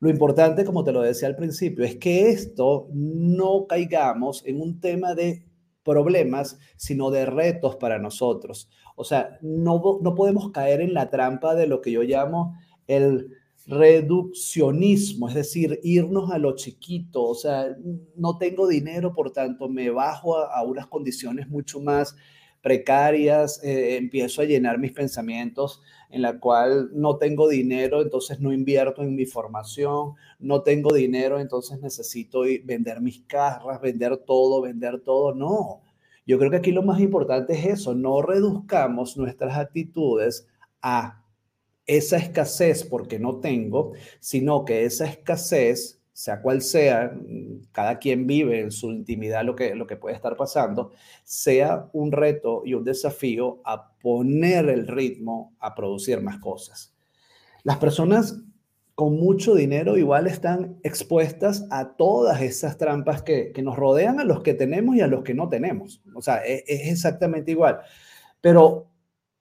Lo 0.00 0.08
importante, 0.08 0.64
como 0.64 0.82
te 0.82 0.92
lo 0.92 1.02
decía 1.02 1.28
al 1.28 1.36
principio, 1.36 1.84
es 1.84 1.96
que 1.96 2.30
esto 2.30 2.88
no 2.94 3.66
caigamos 3.68 4.42
en 4.46 4.62
un 4.62 4.80
tema 4.80 5.14
de 5.14 5.51
problemas, 5.84 6.58
sino 6.76 7.10
de 7.10 7.26
retos 7.26 7.76
para 7.76 7.98
nosotros. 7.98 8.70
O 8.96 9.04
sea, 9.04 9.38
no, 9.42 9.98
no 10.02 10.14
podemos 10.14 10.50
caer 10.50 10.80
en 10.80 10.94
la 10.94 11.10
trampa 11.10 11.54
de 11.54 11.66
lo 11.66 11.80
que 11.80 11.92
yo 11.92 12.02
llamo 12.02 12.54
el 12.86 13.30
reduccionismo, 13.66 15.28
es 15.28 15.34
decir, 15.34 15.78
irnos 15.82 16.30
a 16.30 16.38
lo 16.38 16.56
chiquito, 16.56 17.22
o 17.22 17.34
sea, 17.34 17.76
no 18.16 18.38
tengo 18.38 18.66
dinero, 18.66 19.14
por 19.14 19.30
tanto 19.30 19.68
me 19.68 19.90
bajo 19.90 20.36
a, 20.36 20.62
unas 20.64 20.88
condiciones 20.88 21.48
mucho 21.48 21.80
más 21.80 22.16
precarias, 22.62 23.62
eh, 23.64 23.96
empiezo 23.96 24.40
a 24.40 24.44
llenar 24.44 24.78
mis 24.78 24.92
pensamientos 24.92 25.82
en 26.10 26.22
la 26.22 26.38
cual 26.38 26.90
no 26.92 27.16
tengo 27.16 27.48
dinero, 27.48 28.02
entonces 28.02 28.38
no 28.38 28.52
invierto 28.52 29.02
en 29.02 29.16
mi 29.16 29.26
formación, 29.26 30.14
no 30.38 30.62
tengo 30.62 30.92
dinero, 30.92 31.40
entonces 31.40 31.80
necesito 31.80 32.42
vender 32.64 33.00
mis 33.00 33.20
carras, 33.22 33.80
vender 33.80 34.18
todo, 34.18 34.60
vender 34.60 35.00
todo, 35.00 35.34
no. 35.34 35.80
Yo 36.26 36.38
creo 36.38 36.50
que 36.50 36.58
aquí 36.58 36.70
lo 36.70 36.82
más 36.82 37.00
importante 37.00 37.54
es 37.54 37.66
eso, 37.66 37.94
no 37.94 38.22
reduzcamos 38.22 39.16
nuestras 39.16 39.56
actitudes 39.56 40.46
a 40.82 41.24
esa 41.86 42.16
escasez 42.18 42.84
porque 42.84 43.18
no 43.18 43.40
tengo, 43.40 43.92
sino 44.20 44.64
que 44.64 44.84
esa 44.84 45.06
escasez, 45.06 46.01
sea 46.12 46.42
cual 46.42 46.60
sea, 46.62 47.12
cada 47.72 47.98
quien 47.98 48.26
vive 48.26 48.60
en 48.60 48.70
su 48.70 48.90
intimidad 48.90 49.44
lo 49.44 49.56
que, 49.56 49.74
lo 49.74 49.86
que 49.86 49.96
puede 49.96 50.14
estar 50.14 50.36
pasando, 50.36 50.92
sea 51.24 51.88
un 51.92 52.12
reto 52.12 52.62
y 52.64 52.74
un 52.74 52.84
desafío 52.84 53.60
a 53.64 53.92
poner 53.98 54.68
el 54.68 54.86
ritmo 54.86 55.54
a 55.58 55.74
producir 55.74 56.20
más 56.20 56.38
cosas. 56.38 56.94
Las 57.64 57.78
personas 57.78 58.42
con 58.94 59.16
mucho 59.16 59.54
dinero 59.54 59.96
igual 59.96 60.26
están 60.26 60.78
expuestas 60.82 61.66
a 61.70 61.96
todas 61.96 62.42
esas 62.42 62.76
trampas 62.76 63.22
que, 63.22 63.52
que 63.52 63.62
nos 63.62 63.76
rodean 63.76 64.20
a 64.20 64.24
los 64.24 64.42
que 64.42 64.54
tenemos 64.54 64.96
y 64.96 65.00
a 65.00 65.06
los 65.06 65.22
que 65.22 65.34
no 65.34 65.48
tenemos. 65.48 66.02
O 66.14 66.20
sea, 66.20 66.44
es, 66.44 66.62
es 66.66 66.92
exactamente 66.92 67.52
igual. 67.52 67.80
Pero 68.40 68.88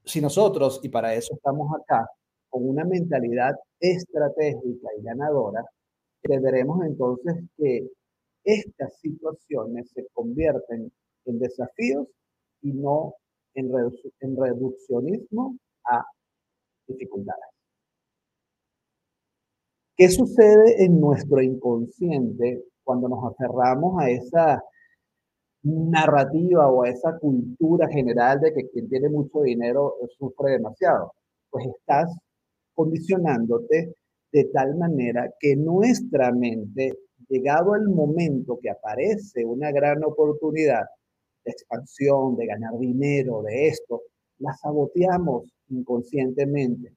si 0.05 0.21
nosotros, 0.21 0.79
y 0.83 0.89
para 0.89 1.13
eso 1.13 1.33
estamos 1.33 1.69
acá, 1.81 2.07
con 2.49 2.67
una 2.67 2.85
mentalidad 2.85 3.55
estratégica 3.79 4.87
y 4.97 5.03
ganadora, 5.03 5.63
tendremos 6.21 6.83
entonces 6.85 7.35
que 7.57 7.89
estas 8.43 8.99
situaciones 8.99 9.89
se 9.93 10.07
convierten 10.13 10.91
en 11.25 11.39
desafíos 11.39 12.07
y 12.61 12.73
no 12.73 13.15
en, 13.53 13.71
en 14.19 14.37
reduccionismo 14.37 15.57
a 15.85 16.03
dificultades. 16.87 17.51
¿Qué 19.95 20.09
sucede 20.09 20.83
en 20.83 20.99
nuestro 20.99 21.41
inconsciente 21.41 22.63
cuando 22.83 23.07
nos 23.07 23.23
aferramos 23.23 24.01
a 24.01 24.09
esa 24.09 24.63
narrativa 25.63 26.67
o 26.69 26.83
a 26.83 26.89
esa 26.89 27.19
cultura 27.19 27.87
general 27.87 28.39
de 28.39 28.53
que 28.53 28.69
quien 28.69 28.89
tiene 28.89 29.09
mucho 29.09 29.41
dinero 29.41 29.95
sufre 30.17 30.53
demasiado? 30.53 31.13
Pues 31.51 31.67
estás 31.67 32.17
condicionándote 32.73 33.93
de 34.31 34.45
tal 34.45 34.75
manera 34.75 35.33
que 35.39 35.55
nuestra 35.55 36.31
mente, 36.31 36.93
llegado 37.27 37.75
el 37.75 37.89
momento 37.89 38.59
que 38.61 38.69
aparece 38.69 39.45
una 39.45 39.71
gran 39.71 40.03
oportunidad 40.03 40.85
de 41.45 41.51
expansión, 41.51 42.35
de 42.35 42.45
ganar 42.45 42.77
dinero, 42.77 43.41
de 43.41 43.67
esto, 43.67 44.01
la 44.39 44.53
saboteamos 44.53 45.51
inconscientemente. 45.69 46.93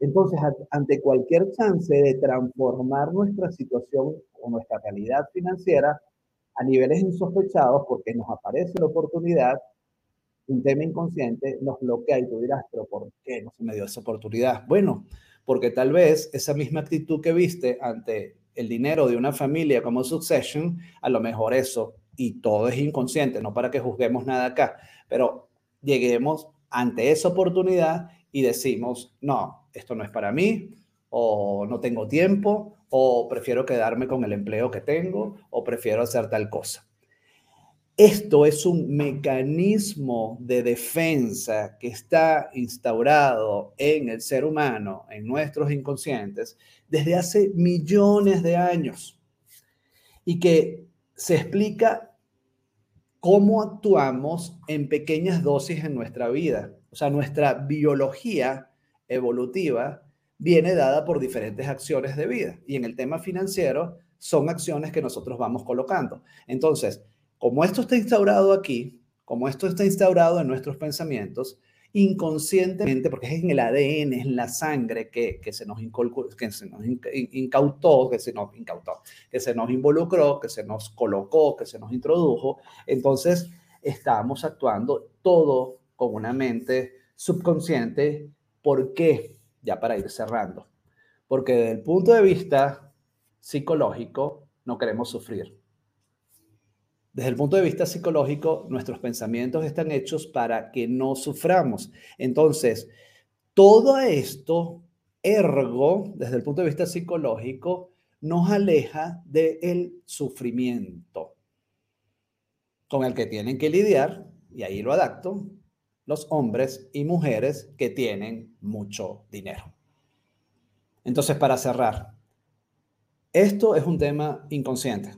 Entonces, 0.00 0.38
ante 0.70 1.00
cualquier 1.00 1.50
chance 1.52 1.92
de 1.92 2.14
transformar 2.14 3.12
nuestra 3.12 3.50
situación 3.50 4.14
o 4.40 4.50
nuestra 4.50 4.78
realidad 4.78 5.24
financiera 5.32 6.00
a 6.54 6.64
niveles 6.64 7.00
insospechados, 7.02 7.84
porque 7.88 8.14
nos 8.14 8.28
aparece 8.30 8.74
la 8.78 8.86
oportunidad, 8.86 9.58
un 10.46 10.62
tema 10.62 10.84
inconsciente 10.84 11.58
nos 11.60 11.78
bloquea 11.80 12.18
y 12.20 12.28
tú 12.28 12.40
dirás, 12.40 12.64
pero 12.70 12.86
¿por 12.86 13.10
qué 13.22 13.42
no 13.42 13.50
se 13.50 13.62
me 13.62 13.74
dio 13.74 13.84
esa 13.84 14.00
oportunidad? 14.00 14.66
Bueno, 14.66 15.04
porque 15.48 15.70
tal 15.70 15.92
vez 15.92 16.28
esa 16.34 16.52
misma 16.52 16.80
actitud 16.80 17.22
que 17.22 17.32
viste 17.32 17.78
ante 17.80 18.36
el 18.54 18.68
dinero 18.68 19.08
de 19.08 19.16
una 19.16 19.32
familia 19.32 19.82
como 19.82 20.04
Succession, 20.04 20.78
a 21.00 21.08
lo 21.08 21.20
mejor 21.20 21.54
eso, 21.54 21.94
y 22.16 22.42
todo 22.42 22.68
es 22.68 22.76
inconsciente, 22.76 23.40
no 23.40 23.54
para 23.54 23.70
que 23.70 23.80
juzguemos 23.80 24.26
nada 24.26 24.44
acá, 24.44 24.76
pero 25.08 25.48
lleguemos 25.80 26.48
ante 26.68 27.12
esa 27.12 27.28
oportunidad 27.28 28.10
y 28.30 28.42
decimos, 28.42 29.16
no, 29.22 29.66
esto 29.72 29.94
no 29.94 30.04
es 30.04 30.10
para 30.10 30.32
mí, 30.32 30.68
o 31.08 31.64
no 31.64 31.80
tengo 31.80 32.06
tiempo, 32.06 32.74
o 32.90 33.26
prefiero 33.26 33.64
quedarme 33.64 34.06
con 34.06 34.24
el 34.24 34.34
empleo 34.34 34.70
que 34.70 34.82
tengo, 34.82 35.38
o 35.48 35.64
prefiero 35.64 36.02
hacer 36.02 36.28
tal 36.28 36.50
cosa. 36.50 36.86
Esto 37.98 38.46
es 38.46 38.64
un 38.64 38.96
mecanismo 38.96 40.38
de 40.40 40.62
defensa 40.62 41.76
que 41.80 41.88
está 41.88 42.48
instaurado 42.54 43.74
en 43.76 44.08
el 44.08 44.20
ser 44.20 44.44
humano, 44.44 45.04
en 45.10 45.26
nuestros 45.26 45.72
inconscientes, 45.72 46.56
desde 46.86 47.16
hace 47.16 47.50
millones 47.56 48.44
de 48.44 48.54
años 48.54 49.20
y 50.24 50.38
que 50.38 50.86
se 51.16 51.34
explica 51.34 52.16
cómo 53.18 53.62
actuamos 53.62 54.60
en 54.68 54.88
pequeñas 54.88 55.42
dosis 55.42 55.82
en 55.82 55.96
nuestra 55.96 56.28
vida. 56.28 56.76
O 56.90 56.94
sea, 56.94 57.10
nuestra 57.10 57.54
biología 57.54 58.70
evolutiva 59.08 60.04
viene 60.38 60.76
dada 60.76 61.04
por 61.04 61.18
diferentes 61.18 61.66
acciones 61.66 62.16
de 62.16 62.28
vida 62.28 62.60
y 62.64 62.76
en 62.76 62.84
el 62.84 62.94
tema 62.94 63.18
financiero 63.18 63.98
son 64.18 64.48
acciones 64.48 64.92
que 64.92 65.02
nosotros 65.02 65.36
vamos 65.36 65.64
colocando. 65.64 66.22
Entonces, 66.46 67.02
como 67.38 67.64
esto 67.64 67.82
está 67.82 67.96
instaurado 67.96 68.52
aquí, 68.52 69.00
como 69.24 69.48
esto 69.48 69.66
está 69.66 69.84
instaurado 69.84 70.40
en 70.40 70.48
nuestros 70.48 70.76
pensamientos, 70.76 71.58
inconscientemente, 71.92 73.08
porque 73.08 73.26
es 73.26 73.42
en 73.42 73.50
el 73.50 73.60
ADN, 73.60 74.12
es 74.12 74.26
en 74.26 74.36
la 74.36 74.48
sangre 74.48 75.10
que, 75.10 75.40
se 75.52 75.64
nos 75.66 75.78
que 75.78 76.50
se 76.50 76.66
nos 76.66 76.84
incautó, 77.32 78.10
que 78.10 78.18
se 78.18 78.32
nos 78.32 78.54
incautó, 78.56 79.02
que 79.30 79.40
se 79.40 79.54
nos 79.54 79.70
involucró, 79.70 80.38
que 80.40 80.48
se 80.48 80.64
nos 80.64 80.90
colocó, 80.90 81.56
que 81.56 81.66
se 81.66 81.78
nos 81.78 81.92
introdujo, 81.92 82.58
entonces 82.86 83.50
estamos 83.82 84.44
actuando 84.44 85.10
todo 85.22 85.78
con 85.96 86.14
una 86.14 86.32
mente 86.32 86.94
subconsciente. 87.14 88.30
¿Por 88.62 88.92
qué? 88.94 89.36
Ya 89.62 89.80
para 89.80 89.96
ir 89.96 90.10
cerrando. 90.10 90.68
Porque 91.26 91.54
desde 91.54 91.72
el 91.72 91.82
punto 91.82 92.12
de 92.12 92.22
vista 92.22 92.92
psicológico, 93.40 94.46
no 94.64 94.78
queremos 94.78 95.10
sufrir. 95.10 95.57
Desde 97.18 97.30
el 97.30 97.34
punto 97.34 97.56
de 97.56 97.62
vista 97.62 97.84
psicológico, 97.84 98.68
nuestros 98.70 99.00
pensamientos 99.00 99.64
están 99.64 99.90
hechos 99.90 100.28
para 100.28 100.70
que 100.70 100.86
no 100.86 101.16
suframos. 101.16 101.90
Entonces, 102.16 102.88
todo 103.54 103.98
esto, 103.98 104.84
ergo, 105.20 106.12
desde 106.14 106.36
el 106.36 106.44
punto 106.44 106.62
de 106.62 106.68
vista 106.68 106.86
psicológico, 106.86 107.90
nos 108.20 108.48
aleja 108.52 109.20
del 109.24 110.00
sufrimiento 110.04 111.34
con 112.86 113.02
el 113.02 113.14
que 113.14 113.26
tienen 113.26 113.58
que 113.58 113.68
lidiar, 113.68 114.30
y 114.54 114.62
ahí 114.62 114.80
lo 114.80 114.92
adapto, 114.92 115.44
los 116.06 116.28
hombres 116.30 116.88
y 116.92 117.02
mujeres 117.02 117.74
que 117.76 117.90
tienen 117.90 118.54
mucho 118.60 119.24
dinero. 119.28 119.74
Entonces, 121.02 121.36
para 121.36 121.56
cerrar, 121.56 122.14
esto 123.32 123.74
es 123.74 123.84
un 123.84 123.98
tema 123.98 124.46
inconsciente. 124.50 125.16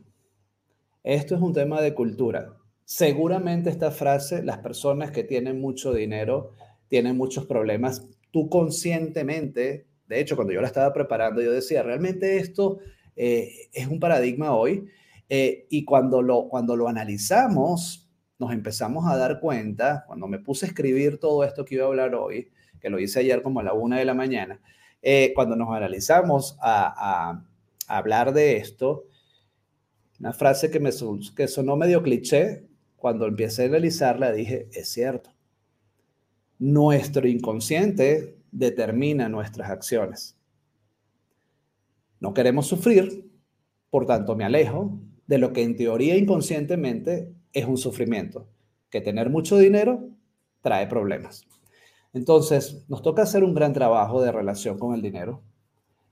Esto 1.02 1.34
es 1.34 1.40
un 1.40 1.54
tema 1.54 1.80
de 1.80 1.94
cultura. 1.94 2.56
Seguramente 2.84 3.70
esta 3.70 3.90
frase, 3.90 4.42
las 4.42 4.58
personas 4.58 5.10
que 5.10 5.24
tienen 5.24 5.60
mucho 5.60 5.94
dinero 5.94 6.52
tienen 6.88 7.16
muchos 7.16 7.46
problemas. 7.46 8.06
Tú 8.30 8.48
conscientemente 8.48 9.86
De 10.06 10.20
hecho, 10.20 10.34
cuando 10.34 10.52
yo 10.52 10.60
la 10.60 10.66
estaba 10.66 10.92
preparando, 10.92 11.40
yo 11.40 11.52
decía, 11.52 11.84
realmente 11.84 12.38
esto 12.38 12.80
eh, 13.14 13.68
es 13.72 13.86
un 13.86 14.00
paradigma 14.00 14.54
hoy. 14.54 14.86
Eh, 15.28 15.66
y 15.70 15.84
cuando 15.84 16.20
lo, 16.20 16.48
cuando 16.48 16.74
lo 16.74 16.88
analizamos, 16.88 18.10
nos 18.40 18.52
empezamos 18.52 19.06
a 19.06 19.16
dar 19.16 19.38
cuenta, 19.38 20.04
cuando 20.08 20.26
me 20.26 20.40
puse 20.40 20.66
a 20.66 20.68
escribir 20.68 21.18
todo 21.18 21.44
esto 21.44 21.64
que 21.64 21.76
iba 21.76 21.84
a 21.84 21.88
hablar 21.88 22.16
hoy, 22.16 22.50
que 22.80 22.90
lo 22.90 22.98
hice 22.98 23.20
ayer 23.20 23.42
como 23.42 23.60
a 23.60 23.62
la 23.62 23.72
una 23.72 23.98
de 23.98 24.04
la 24.04 24.14
mañana, 24.14 24.60
eh, 25.00 25.32
cuando 25.34 25.54
nos 25.54 25.68
analizamos 25.74 26.58
a, 26.60 27.36
a, 27.86 27.96
hablar 27.96 28.32
de 28.32 28.56
esto, 28.56 29.04
una 30.20 30.34
frase 30.34 30.70
que 30.70 30.78
me 30.78 30.90
que 31.34 31.48
sonó 31.48 31.76
medio 31.76 32.02
cliché, 32.02 32.68
cuando 32.96 33.26
empecé 33.26 33.64
a 33.64 33.66
analizarla 33.66 34.30
dije, 34.32 34.68
es 34.72 34.92
cierto. 34.92 35.30
Nuestro 36.58 37.26
inconsciente 37.26 38.36
determina 38.52 39.30
nuestras 39.30 39.70
acciones. 39.70 40.36
No 42.20 42.34
queremos 42.34 42.66
sufrir, 42.66 43.30
por 43.88 44.04
tanto 44.04 44.36
me 44.36 44.44
alejo 44.44 45.00
de 45.26 45.38
lo 45.38 45.54
que 45.54 45.62
en 45.62 45.74
teoría 45.76 46.16
inconscientemente 46.16 47.32
es 47.54 47.64
un 47.64 47.78
sufrimiento, 47.78 48.46
que 48.90 49.00
tener 49.00 49.30
mucho 49.30 49.56
dinero 49.56 50.10
trae 50.60 50.86
problemas. 50.86 51.46
Entonces, 52.12 52.84
nos 52.88 53.00
toca 53.00 53.22
hacer 53.22 53.42
un 53.42 53.54
gran 53.54 53.72
trabajo 53.72 54.20
de 54.20 54.32
relación 54.32 54.78
con 54.78 54.94
el 54.94 55.00
dinero, 55.00 55.42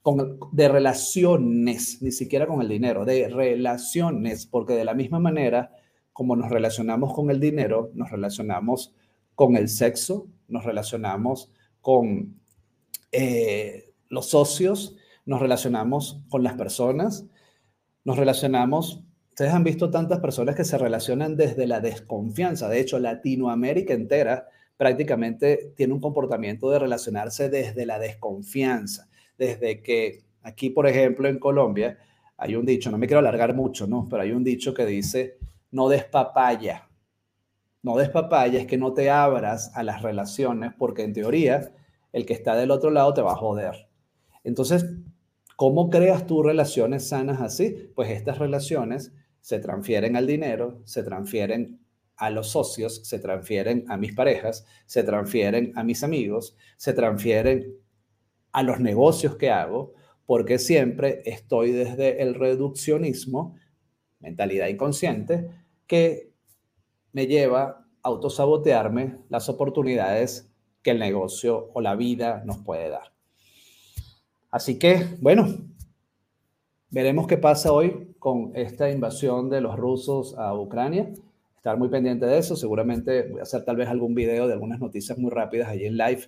con, 0.02 0.38
de 0.52 0.68
relaciones, 0.68 2.02
ni 2.02 2.12
siquiera 2.12 2.46
con 2.46 2.60
el 2.60 2.68
dinero, 2.68 3.04
de 3.04 3.28
relaciones, 3.28 4.46
porque 4.46 4.74
de 4.74 4.84
la 4.84 4.94
misma 4.94 5.18
manera 5.18 5.72
como 6.18 6.34
nos 6.34 6.50
relacionamos 6.50 7.14
con 7.14 7.30
el 7.30 7.38
dinero, 7.38 7.92
nos 7.94 8.10
relacionamos 8.10 8.92
con 9.36 9.54
el 9.54 9.68
sexo, 9.68 10.26
nos 10.48 10.64
relacionamos 10.64 11.52
con 11.80 12.40
eh, 13.12 13.92
los 14.08 14.28
socios, 14.28 14.96
nos 15.26 15.40
relacionamos 15.40 16.20
con 16.28 16.42
las 16.42 16.54
personas, 16.54 17.24
nos 18.02 18.16
relacionamos, 18.16 19.04
ustedes 19.28 19.52
han 19.52 19.62
visto 19.62 19.92
tantas 19.92 20.18
personas 20.18 20.56
que 20.56 20.64
se 20.64 20.76
relacionan 20.76 21.36
desde 21.36 21.68
la 21.68 21.78
desconfianza, 21.78 22.68
de 22.68 22.80
hecho 22.80 22.98
Latinoamérica 22.98 23.94
entera 23.94 24.48
prácticamente 24.76 25.72
tiene 25.76 25.94
un 25.94 26.00
comportamiento 26.00 26.68
de 26.68 26.80
relacionarse 26.80 27.48
desde 27.48 27.86
la 27.86 28.00
desconfianza, 28.00 29.08
desde 29.38 29.82
que 29.82 30.24
aquí, 30.42 30.70
por 30.70 30.86
ejemplo, 30.86 31.28
en 31.28 31.38
Colombia, 31.38 31.98
hay 32.36 32.56
un 32.56 32.66
dicho, 32.66 32.90
no 32.90 32.98
me 32.98 33.06
quiero 33.06 33.20
alargar 33.20 33.54
mucho, 33.54 33.86
¿no? 33.86 34.06
Pero 34.10 34.22
hay 34.22 34.32
un 34.32 34.44
dicho 34.44 34.74
que 34.74 34.84
dice, 34.84 35.38
no 35.70 35.88
des. 35.88 36.06
No 37.82 37.96
des 37.96 38.10
es 38.52 38.66
que 38.66 38.76
no 38.76 38.92
te 38.92 39.10
abras 39.10 39.70
a 39.74 39.82
las 39.82 40.02
relaciones 40.02 40.72
porque 40.76 41.04
en 41.04 41.12
teoría 41.12 41.72
el 42.12 42.26
que 42.26 42.34
está 42.34 42.56
del 42.56 42.70
otro 42.70 42.90
lado 42.90 43.14
te 43.14 43.22
va 43.22 43.32
a 43.32 43.36
joder. 43.36 43.88
Entonces, 44.44 44.86
¿cómo 45.56 45.90
creas 45.90 46.26
tú 46.26 46.42
relaciones 46.42 47.08
sanas 47.08 47.40
así? 47.40 47.90
Pues 47.94 48.10
estas 48.10 48.38
relaciones 48.38 49.12
se 49.40 49.60
transfieren 49.60 50.16
al 50.16 50.26
dinero, 50.26 50.80
se 50.84 51.02
transfieren 51.02 51.80
a 52.16 52.30
los 52.30 52.48
socios, 52.48 53.00
se 53.04 53.20
transfieren 53.20 53.84
a 53.88 53.96
mis 53.96 54.12
parejas, 54.12 54.66
se 54.86 55.04
transfieren 55.04 55.72
a 55.76 55.84
mis 55.84 56.02
amigos, 56.02 56.56
se 56.76 56.92
transfieren 56.92 57.76
a 58.52 58.62
los 58.62 58.80
negocios 58.80 59.36
que 59.36 59.50
hago, 59.50 59.94
porque 60.26 60.58
siempre 60.58 61.22
estoy 61.24 61.72
desde 61.72 62.22
el 62.22 62.34
reduccionismo, 62.34 63.56
mentalidad 64.20 64.68
inconsciente, 64.68 65.50
que 65.86 66.32
me 67.12 67.26
lleva 67.26 67.62
a 67.62 67.86
autosabotearme 68.02 69.18
las 69.28 69.48
oportunidades 69.48 70.50
que 70.82 70.90
el 70.90 70.98
negocio 70.98 71.70
o 71.74 71.80
la 71.80 71.96
vida 71.96 72.42
nos 72.44 72.58
puede 72.58 72.90
dar. 72.90 73.12
Así 74.50 74.78
que, 74.78 75.06
bueno, 75.20 75.46
veremos 76.90 77.26
qué 77.26 77.36
pasa 77.36 77.72
hoy 77.72 78.14
con 78.18 78.52
esta 78.54 78.90
invasión 78.90 79.50
de 79.50 79.60
los 79.60 79.76
rusos 79.76 80.36
a 80.38 80.54
Ucrania 80.54 81.12
estar 81.58 81.76
muy 81.76 81.88
pendiente 81.88 82.24
de 82.24 82.38
eso. 82.38 82.56
Seguramente 82.56 83.28
voy 83.28 83.40
a 83.40 83.42
hacer 83.42 83.64
tal 83.64 83.76
vez 83.76 83.88
algún 83.88 84.14
video 84.14 84.46
de 84.46 84.54
algunas 84.54 84.80
noticias 84.80 85.18
muy 85.18 85.30
rápidas 85.30 85.68
allí 85.68 85.84
en 85.86 85.96
live, 85.96 86.22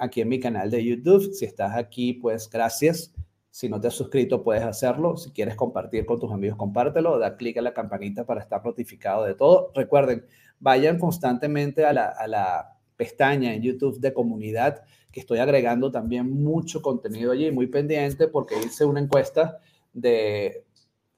aquí 0.00 0.20
en 0.20 0.28
mi 0.28 0.40
canal 0.40 0.70
de 0.70 0.84
YouTube. 0.84 1.32
Si 1.32 1.44
estás 1.44 1.76
aquí, 1.76 2.14
pues 2.14 2.48
gracias. 2.50 3.14
Si 3.50 3.68
no 3.68 3.80
te 3.80 3.88
has 3.88 3.94
suscrito, 3.94 4.42
puedes 4.42 4.62
hacerlo. 4.62 5.16
Si 5.16 5.30
quieres 5.30 5.56
compartir 5.56 6.06
con 6.06 6.20
tus 6.20 6.32
amigos, 6.32 6.58
compártelo. 6.58 7.18
Da 7.18 7.36
clic 7.36 7.56
a 7.58 7.62
la 7.62 7.74
campanita 7.74 8.24
para 8.24 8.40
estar 8.40 8.64
notificado 8.64 9.24
de 9.24 9.34
todo. 9.34 9.72
Recuerden, 9.74 10.26
vayan 10.60 10.98
constantemente 10.98 11.84
a 11.84 11.92
la, 11.92 12.06
a 12.06 12.26
la 12.26 12.78
pestaña 12.96 13.54
en 13.54 13.62
YouTube 13.62 14.00
de 14.00 14.12
comunidad, 14.12 14.82
que 15.12 15.20
estoy 15.20 15.38
agregando 15.38 15.90
también 15.90 16.30
mucho 16.30 16.82
contenido 16.82 17.32
allí, 17.32 17.50
muy 17.50 17.68
pendiente, 17.68 18.28
porque 18.28 18.56
hice 18.58 18.84
una 18.84 19.00
encuesta 19.00 19.58
de 19.92 20.64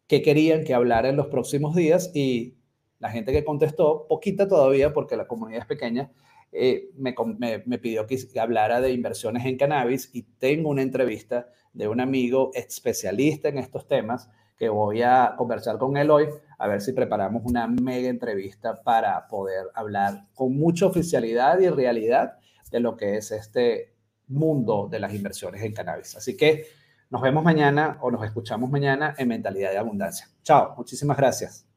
qué 0.07 0.23
querían 0.23 0.65
que 0.65 0.75
hablara 0.75 1.09
en 1.09 1.17
los 1.17 1.29
próximos 1.29 1.75
días 1.75 2.11
y 2.15 2.55
la 2.99 3.11
gente 3.11 3.33
que 3.33 3.45
contestó, 3.45 4.07
poquita 4.09 4.47
todavía 4.47 4.93
porque 4.93 5.17
la 5.17 5.27
comunidad 5.27 5.63
es 5.63 5.67
pequeña, 5.67 6.13
eh, 6.53 6.91
me, 6.97 7.15
me, 7.39 7.79
pidió 7.79 8.07
que 8.07 8.19
hablara 8.41 8.81
de 8.81 8.93
inversiones 8.93 9.47
en 9.47 9.57
cannabis 9.57 10.11
y 10.13 10.23
tengo 10.23 10.71
una 10.71 10.83
entrevista 10.83 11.49
de 11.73 11.87
un 11.87 12.01
amigo 12.01 12.51
especialista 12.55 13.49
en 13.49 13.59
estos 13.59 13.87
temas 13.87 14.29
que 14.57 14.69
voy 14.69 15.03
a 15.03 15.35
conversar 15.39 15.79
con 15.79 15.97
él 15.97 16.11
hoy, 16.11 16.29
a 16.59 16.69
ver 16.69 16.83
si 16.83 16.93
preparamos 16.93 17.43
una 17.47 17.67
mega 17.67 18.09
entrevista 18.09 18.83
para 18.83 19.27
poder 19.27 19.67
hablar 19.75 20.27
con 20.35 20.55
mucha 20.55 20.87
oficialidad 20.87 21.59
y 21.61 21.71
realidad 21.71 22.35
de 22.71 22.81
lo 22.81 22.97
que 22.97 23.17
es 23.17 23.31
este 23.31 23.95
mundo 24.27 24.89
de 24.91 25.01
las 25.01 25.15
inversiones 25.15 25.63
en 25.63 25.73
cannabis. 25.73 26.17
Así 26.17 26.37
que 26.37 26.67
nos 27.09 27.23
vemos 27.23 27.43
mañana 27.43 27.99
o 28.03 28.11
nos 28.11 28.25
escuchamos 28.25 28.71
mañana 28.71 29.15
en 29.17 29.29
Mentalidad 29.29 29.71
de 29.71 29.79
Abundancia. 29.79 30.29
Chao, 30.43 30.75
muchísimas 30.77 31.17
gracias. 31.17 31.70